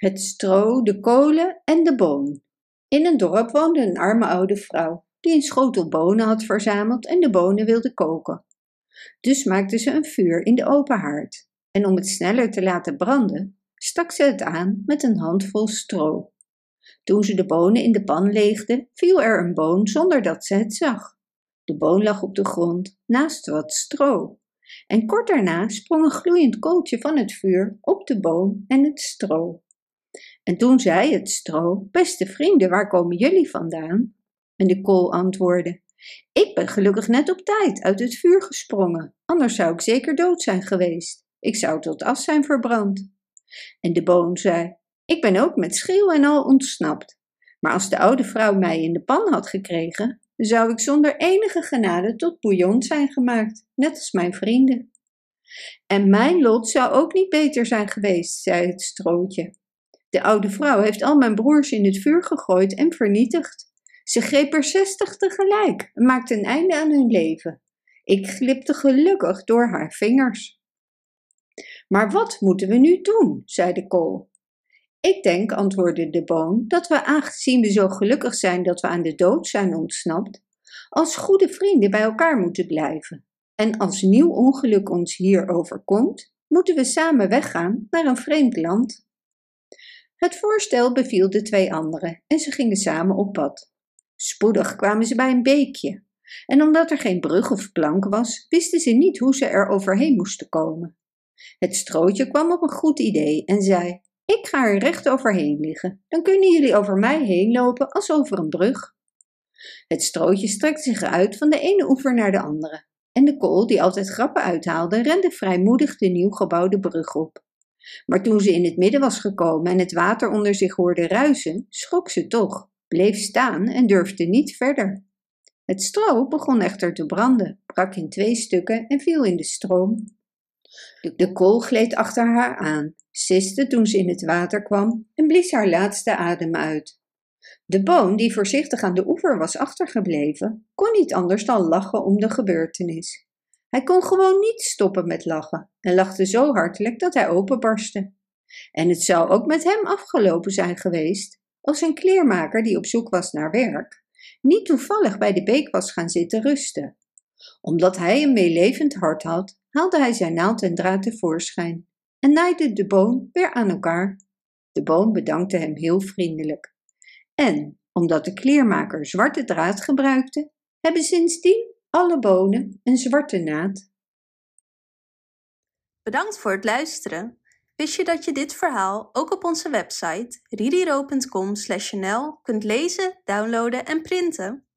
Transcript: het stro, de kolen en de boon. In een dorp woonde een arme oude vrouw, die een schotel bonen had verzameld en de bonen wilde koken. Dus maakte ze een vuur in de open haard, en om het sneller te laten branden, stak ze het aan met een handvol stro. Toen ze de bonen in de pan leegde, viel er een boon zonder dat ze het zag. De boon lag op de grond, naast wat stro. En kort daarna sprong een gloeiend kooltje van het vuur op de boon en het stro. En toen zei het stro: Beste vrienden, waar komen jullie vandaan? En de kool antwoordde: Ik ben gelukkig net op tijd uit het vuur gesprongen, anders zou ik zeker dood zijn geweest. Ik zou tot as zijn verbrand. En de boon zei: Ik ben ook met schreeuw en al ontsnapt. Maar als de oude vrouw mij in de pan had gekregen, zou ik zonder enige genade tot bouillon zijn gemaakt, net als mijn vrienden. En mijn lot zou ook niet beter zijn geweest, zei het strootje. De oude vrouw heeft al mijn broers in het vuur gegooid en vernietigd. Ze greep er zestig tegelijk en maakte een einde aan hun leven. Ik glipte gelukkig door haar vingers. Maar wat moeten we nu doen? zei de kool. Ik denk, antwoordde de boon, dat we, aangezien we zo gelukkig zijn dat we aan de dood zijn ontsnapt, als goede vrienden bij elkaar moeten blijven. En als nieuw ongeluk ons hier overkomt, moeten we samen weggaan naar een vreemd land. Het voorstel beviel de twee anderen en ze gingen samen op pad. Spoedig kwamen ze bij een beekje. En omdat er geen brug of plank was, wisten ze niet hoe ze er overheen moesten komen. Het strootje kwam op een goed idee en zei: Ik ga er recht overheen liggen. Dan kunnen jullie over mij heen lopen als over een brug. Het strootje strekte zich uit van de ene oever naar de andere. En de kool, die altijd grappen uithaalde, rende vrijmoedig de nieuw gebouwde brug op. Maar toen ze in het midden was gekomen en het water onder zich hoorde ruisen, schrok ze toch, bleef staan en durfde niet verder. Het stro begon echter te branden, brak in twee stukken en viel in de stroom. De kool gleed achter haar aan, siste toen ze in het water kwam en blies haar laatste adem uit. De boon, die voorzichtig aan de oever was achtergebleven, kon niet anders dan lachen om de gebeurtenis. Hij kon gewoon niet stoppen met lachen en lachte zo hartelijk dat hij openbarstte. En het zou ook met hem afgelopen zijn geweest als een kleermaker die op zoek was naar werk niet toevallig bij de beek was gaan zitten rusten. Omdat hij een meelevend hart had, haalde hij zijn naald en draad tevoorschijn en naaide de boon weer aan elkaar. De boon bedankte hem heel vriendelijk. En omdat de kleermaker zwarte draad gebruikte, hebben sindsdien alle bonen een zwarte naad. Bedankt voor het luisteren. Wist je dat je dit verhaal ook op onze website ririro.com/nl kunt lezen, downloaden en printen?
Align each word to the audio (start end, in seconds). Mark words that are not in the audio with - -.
het 0.00 0.20
stro, 0.20 0.82
de 0.82 1.00
kolen 1.00 1.60
en 1.64 1.84
de 1.84 1.94
boon. 1.94 2.42
In 2.88 3.06
een 3.06 3.16
dorp 3.16 3.50
woonde 3.50 3.80
een 3.80 3.98
arme 3.98 4.26
oude 4.26 4.56
vrouw, 4.56 5.04
die 5.20 5.34
een 5.34 5.42
schotel 5.42 5.88
bonen 5.88 6.26
had 6.26 6.44
verzameld 6.44 7.06
en 7.06 7.20
de 7.20 7.30
bonen 7.30 7.66
wilde 7.66 7.94
koken. 7.94 8.44
Dus 9.20 9.44
maakte 9.44 9.78
ze 9.78 9.90
een 9.90 10.04
vuur 10.04 10.46
in 10.46 10.54
de 10.54 10.66
open 10.66 10.98
haard, 10.98 11.48
en 11.70 11.86
om 11.86 11.96
het 11.96 12.06
sneller 12.06 12.50
te 12.50 12.62
laten 12.62 12.96
branden, 12.96 13.60
stak 13.74 14.12
ze 14.12 14.22
het 14.22 14.42
aan 14.42 14.82
met 14.86 15.02
een 15.02 15.18
handvol 15.18 15.68
stro. 15.68 16.32
Toen 17.04 17.24
ze 17.24 17.34
de 17.34 17.46
bonen 17.46 17.82
in 17.82 17.92
de 17.92 18.04
pan 18.04 18.32
leegde, 18.32 18.88
viel 18.94 19.22
er 19.22 19.44
een 19.44 19.54
boon 19.54 19.86
zonder 19.86 20.22
dat 20.22 20.44
ze 20.44 20.54
het 20.54 20.74
zag. 20.74 21.16
De 21.64 21.76
boon 21.76 22.02
lag 22.02 22.22
op 22.22 22.34
de 22.34 22.44
grond, 22.44 22.98
naast 23.06 23.46
wat 23.46 23.72
stro. 23.72 24.38
En 24.86 25.06
kort 25.06 25.28
daarna 25.28 25.68
sprong 25.68 26.04
een 26.04 26.10
gloeiend 26.10 26.58
kooltje 26.58 26.98
van 26.98 27.18
het 27.18 27.32
vuur 27.32 27.78
op 27.80 28.06
de 28.06 28.20
boon 28.20 28.64
en 28.68 28.84
het 28.84 29.00
stro. 29.00 29.62
En 30.50 30.56
toen 30.56 30.80
zei 30.80 31.12
het 31.12 31.30
stro: 31.30 31.88
Beste 31.90 32.26
vrienden, 32.26 32.68
waar 32.70 32.88
komen 32.88 33.16
jullie 33.16 33.50
vandaan? 33.50 34.14
En 34.56 34.66
de 34.66 34.80
kool 34.80 35.12
antwoordde: 35.12 35.80
Ik 36.32 36.54
ben 36.54 36.68
gelukkig 36.68 37.08
net 37.08 37.30
op 37.30 37.40
tijd 37.40 37.82
uit 37.82 38.00
het 38.00 38.14
vuur 38.14 38.42
gesprongen, 38.42 39.14
anders 39.24 39.54
zou 39.54 39.72
ik 39.72 39.80
zeker 39.80 40.14
dood 40.14 40.42
zijn 40.42 40.62
geweest. 40.62 41.24
Ik 41.38 41.56
zou 41.56 41.80
tot 41.80 42.02
as 42.02 42.24
zijn 42.24 42.44
verbrand. 42.44 43.12
En 43.80 43.92
de 43.92 44.02
boon 44.02 44.36
zei: 44.36 44.76
Ik 45.04 45.20
ben 45.20 45.36
ook 45.36 45.56
met 45.56 45.76
schreeuw 45.76 46.10
en 46.10 46.24
al 46.24 46.42
ontsnapt. 46.42 47.18
Maar 47.60 47.72
als 47.72 47.88
de 47.88 47.98
oude 47.98 48.24
vrouw 48.24 48.54
mij 48.54 48.82
in 48.82 48.92
de 48.92 49.02
pan 49.02 49.32
had 49.32 49.48
gekregen, 49.48 50.20
zou 50.36 50.70
ik 50.70 50.80
zonder 50.80 51.16
enige 51.16 51.62
genade 51.62 52.16
tot 52.16 52.40
bouillon 52.40 52.82
zijn 52.82 53.12
gemaakt, 53.12 53.64
net 53.74 53.90
als 53.90 54.12
mijn 54.12 54.34
vrienden. 54.34 54.90
En 55.86 56.10
mijn 56.10 56.40
lot 56.40 56.68
zou 56.68 56.92
ook 56.92 57.12
niet 57.12 57.28
beter 57.28 57.66
zijn 57.66 57.88
geweest, 57.88 58.42
zei 58.42 58.66
het 58.66 58.82
strootje. 58.82 59.58
De 60.10 60.22
oude 60.22 60.50
vrouw 60.50 60.82
heeft 60.82 61.02
al 61.02 61.16
mijn 61.16 61.34
broers 61.34 61.70
in 61.70 61.84
het 61.84 61.98
vuur 61.98 62.24
gegooid 62.24 62.74
en 62.74 62.92
vernietigd. 62.92 63.72
Ze 64.04 64.20
greep 64.20 64.54
er 64.54 64.64
zestig 64.64 65.16
tegelijk 65.16 65.90
en 65.94 66.04
maakte 66.04 66.34
een 66.34 66.44
einde 66.44 66.76
aan 66.76 66.90
hun 66.90 67.06
leven. 67.06 67.62
Ik 68.04 68.26
glipte 68.26 68.74
gelukkig 68.74 69.44
door 69.44 69.68
haar 69.68 69.92
vingers. 69.92 70.60
Maar 71.88 72.10
wat 72.10 72.40
moeten 72.40 72.68
we 72.68 72.76
nu 72.76 73.00
doen? 73.00 73.42
zei 73.44 73.72
de 73.72 73.86
kool. 73.86 74.30
Ik 75.00 75.22
denk, 75.22 75.52
antwoordde 75.52 76.10
de 76.10 76.24
boon, 76.24 76.64
dat 76.68 76.86
we, 76.86 77.04
aangezien 77.04 77.60
we 77.60 77.70
zo 77.70 77.88
gelukkig 77.88 78.34
zijn 78.34 78.62
dat 78.62 78.80
we 78.80 78.88
aan 78.88 79.02
de 79.02 79.14
dood 79.14 79.46
zijn 79.46 79.74
ontsnapt, 79.74 80.42
als 80.88 81.16
goede 81.16 81.48
vrienden 81.48 81.90
bij 81.90 82.00
elkaar 82.00 82.38
moeten 82.38 82.66
blijven. 82.66 83.24
En 83.54 83.76
als 83.76 84.02
nieuw 84.02 84.30
ongeluk 84.30 84.90
ons 84.90 85.16
hier 85.16 85.48
overkomt, 85.48 86.32
moeten 86.46 86.74
we 86.74 86.84
samen 86.84 87.28
weggaan 87.28 87.86
naar 87.90 88.06
een 88.06 88.16
vreemd 88.16 88.56
land. 88.56 89.08
Het 90.20 90.38
voorstel 90.38 90.92
beviel 90.92 91.30
de 91.30 91.42
twee 91.42 91.72
anderen 91.72 92.22
en 92.26 92.38
ze 92.38 92.52
gingen 92.52 92.76
samen 92.76 93.16
op 93.16 93.32
pad. 93.32 93.72
Spoedig 94.16 94.76
kwamen 94.76 95.06
ze 95.06 95.14
bij 95.14 95.30
een 95.30 95.42
beekje. 95.42 96.04
En 96.46 96.62
omdat 96.62 96.90
er 96.90 96.98
geen 96.98 97.20
brug 97.20 97.50
of 97.50 97.72
plank 97.72 98.04
was, 98.04 98.46
wisten 98.48 98.80
ze 98.80 98.90
niet 98.90 99.18
hoe 99.18 99.34
ze 99.34 99.46
er 99.46 99.68
overheen 99.68 100.14
moesten 100.14 100.48
komen. 100.48 100.96
Het 101.58 101.76
strootje 101.76 102.28
kwam 102.28 102.52
op 102.52 102.62
een 102.62 102.70
goed 102.70 102.98
idee 102.98 103.44
en 103.44 103.62
zei: 103.62 104.00
Ik 104.24 104.46
ga 104.46 104.66
er 104.66 104.78
recht 104.78 105.08
overheen 105.08 105.60
liggen. 105.60 106.04
Dan 106.08 106.22
kunnen 106.22 106.50
jullie 106.52 106.76
over 106.76 106.96
mij 106.96 107.24
heen 107.24 107.52
lopen 107.52 107.88
als 107.88 108.10
over 108.10 108.38
een 108.38 108.48
brug. 108.48 108.94
Het 109.86 110.02
strootje 110.02 110.48
strekte 110.48 110.82
zich 110.82 111.02
uit 111.02 111.36
van 111.36 111.50
de 111.50 111.60
ene 111.60 111.88
oever 111.88 112.14
naar 112.14 112.32
de 112.32 112.40
andere. 112.40 112.84
En 113.12 113.24
de 113.24 113.36
kool, 113.36 113.66
die 113.66 113.82
altijd 113.82 114.08
grappen 114.08 114.42
uithaalde, 114.42 115.02
rende 115.02 115.30
vrijmoedig 115.30 115.96
de 115.96 116.08
nieuw 116.08 116.30
gebouwde 116.30 116.80
brug 116.80 117.14
op. 117.14 117.48
Maar 118.06 118.22
toen 118.22 118.40
ze 118.40 118.52
in 118.52 118.64
het 118.64 118.76
midden 118.76 119.00
was 119.00 119.18
gekomen 119.18 119.72
en 119.72 119.78
het 119.78 119.92
water 119.92 120.30
onder 120.30 120.54
zich 120.54 120.74
hoorde 120.74 121.06
ruisen, 121.06 121.66
schrok 121.68 122.10
ze 122.10 122.26
toch, 122.26 122.70
bleef 122.88 123.16
staan 123.16 123.68
en 123.68 123.86
durfde 123.86 124.24
niet 124.24 124.56
verder. 124.56 125.04
Het 125.64 125.82
stro 125.82 126.28
begon 126.28 126.60
echter 126.60 126.94
te 126.94 127.06
branden, 127.06 127.60
brak 127.66 127.94
in 127.94 128.08
twee 128.08 128.34
stukken 128.34 128.86
en 128.86 129.00
viel 129.00 129.24
in 129.24 129.36
de 129.36 129.44
stroom. 129.44 130.04
De 131.16 131.32
kool 131.32 131.58
gleed 131.58 131.94
achter 131.94 132.34
haar 132.34 132.56
aan, 132.56 132.94
siste 133.10 133.66
toen 133.66 133.86
ze 133.86 133.98
in 133.98 134.08
het 134.08 134.24
water 134.24 134.62
kwam 134.62 135.08
en 135.14 135.26
blies 135.26 135.52
haar 135.52 135.68
laatste 135.68 136.16
adem 136.16 136.54
uit. 136.54 136.98
De 137.64 137.82
boon, 137.82 138.16
die 138.16 138.32
voorzichtig 138.32 138.82
aan 138.82 138.94
de 138.94 139.08
oever 139.08 139.38
was 139.38 139.56
achtergebleven, 139.56 140.66
kon 140.74 140.92
niet 140.92 141.14
anders 141.14 141.44
dan 141.44 141.60
lachen 141.60 142.04
om 142.04 142.16
de 142.16 142.30
gebeurtenis. 142.30 143.28
Hij 143.70 143.82
kon 143.82 144.02
gewoon 144.02 144.40
niet 144.40 144.60
stoppen 144.60 145.06
met 145.06 145.24
lachen 145.24 145.70
en 145.80 145.94
lachte 145.94 146.26
zo 146.26 146.52
hartelijk 146.52 146.98
dat 146.98 147.14
hij 147.14 147.28
openbarstte. 147.28 148.12
En 148.72 148.88
het 148.88 149.02
zou 149.02 149.30
ook 149.30 149.46
met 149.46 149.64
hem 149.64 149.86
afgelopen 149.86 150.50
zijn 150.50 150.76
geweest 150.76 151.40
als 151.60 151.80
een 151.80 151.94
kleermaker 151.94 152.62
die 152.62 152.76
op 152.76 152.86
zoek 152.86 153.08
was 153.08 153.32
naar 153.32 153.50
werk 153.50 154.00
niet 154.40 154.66
toevallig 154.66 155.18
bij 155.18 155.32
de 155.32 155.42
beek 155.42 155.70
was 155.70 155.92
gaan 155.92 156.08
zitten 156.08 156.42
rusten. 156.42 156.96
Omdat 157.60 157.96
hij 157.96 158.22
een 158.22 158.32
meelevend 158.32 158.94
hart 158.94 159.22
had, 159.22 159.58
haalde 159.70 159.98
hij 159.98 160.12
zijn 160.12 160.34
naald 160.34 160.62
en 160.62 160.74
draad 160.74 161.02
tevoorschijn 161.02 161.88
en 162.18 162.32
naaide 162.32 162.72
de 162.72 162.86
boon 162.86 163.28
weer 163.32 163.52
aan 163.52 163.70
elkaar. 163.70 164.20
De 164.72 164.82
boon 164.82 165.12
bedankte 165.12 165.56
hem 165.56 165.76
heel 165.76 166.00
vriendelijk. 166.00 166.74
En 167.34 167.80
omdat 167.92 168.24
de 168.24 168.32
kleermaker 168.32 169.06
zwarte 169.06 169.44
draad 169.44 169.80
gebruikte, 169.80 170.50
hebben 170.80 171.02
sindsdien 171.02 171.69
alle 171.90 172.18
bonen 172.18 172.80
een 172.82 172.96
zwarte 172.96 173.38
naad. 173.38 173.90
Bedankt 176.02 176.38
voor 176.38 176.52
het 176.52 176.64
luisteren. 176.64 177.38
Wist 177.74 177.94
je 177.94 178.04
dat 178.04 178.24
je 178.24 178.32
dit 178.32 178.54
verhaal 178.54 179.08
ook 179.12 179.32
op 179.32 179.44
onze 179.44 179.70
website 179.70 180.40
ririro.com/nl 180.48 182.40
kunt 182.42 182.64
lezen, 182.64 183.20
downloaden 183.24 183.84
en 183.84 184.02
printen? 184.02 184.69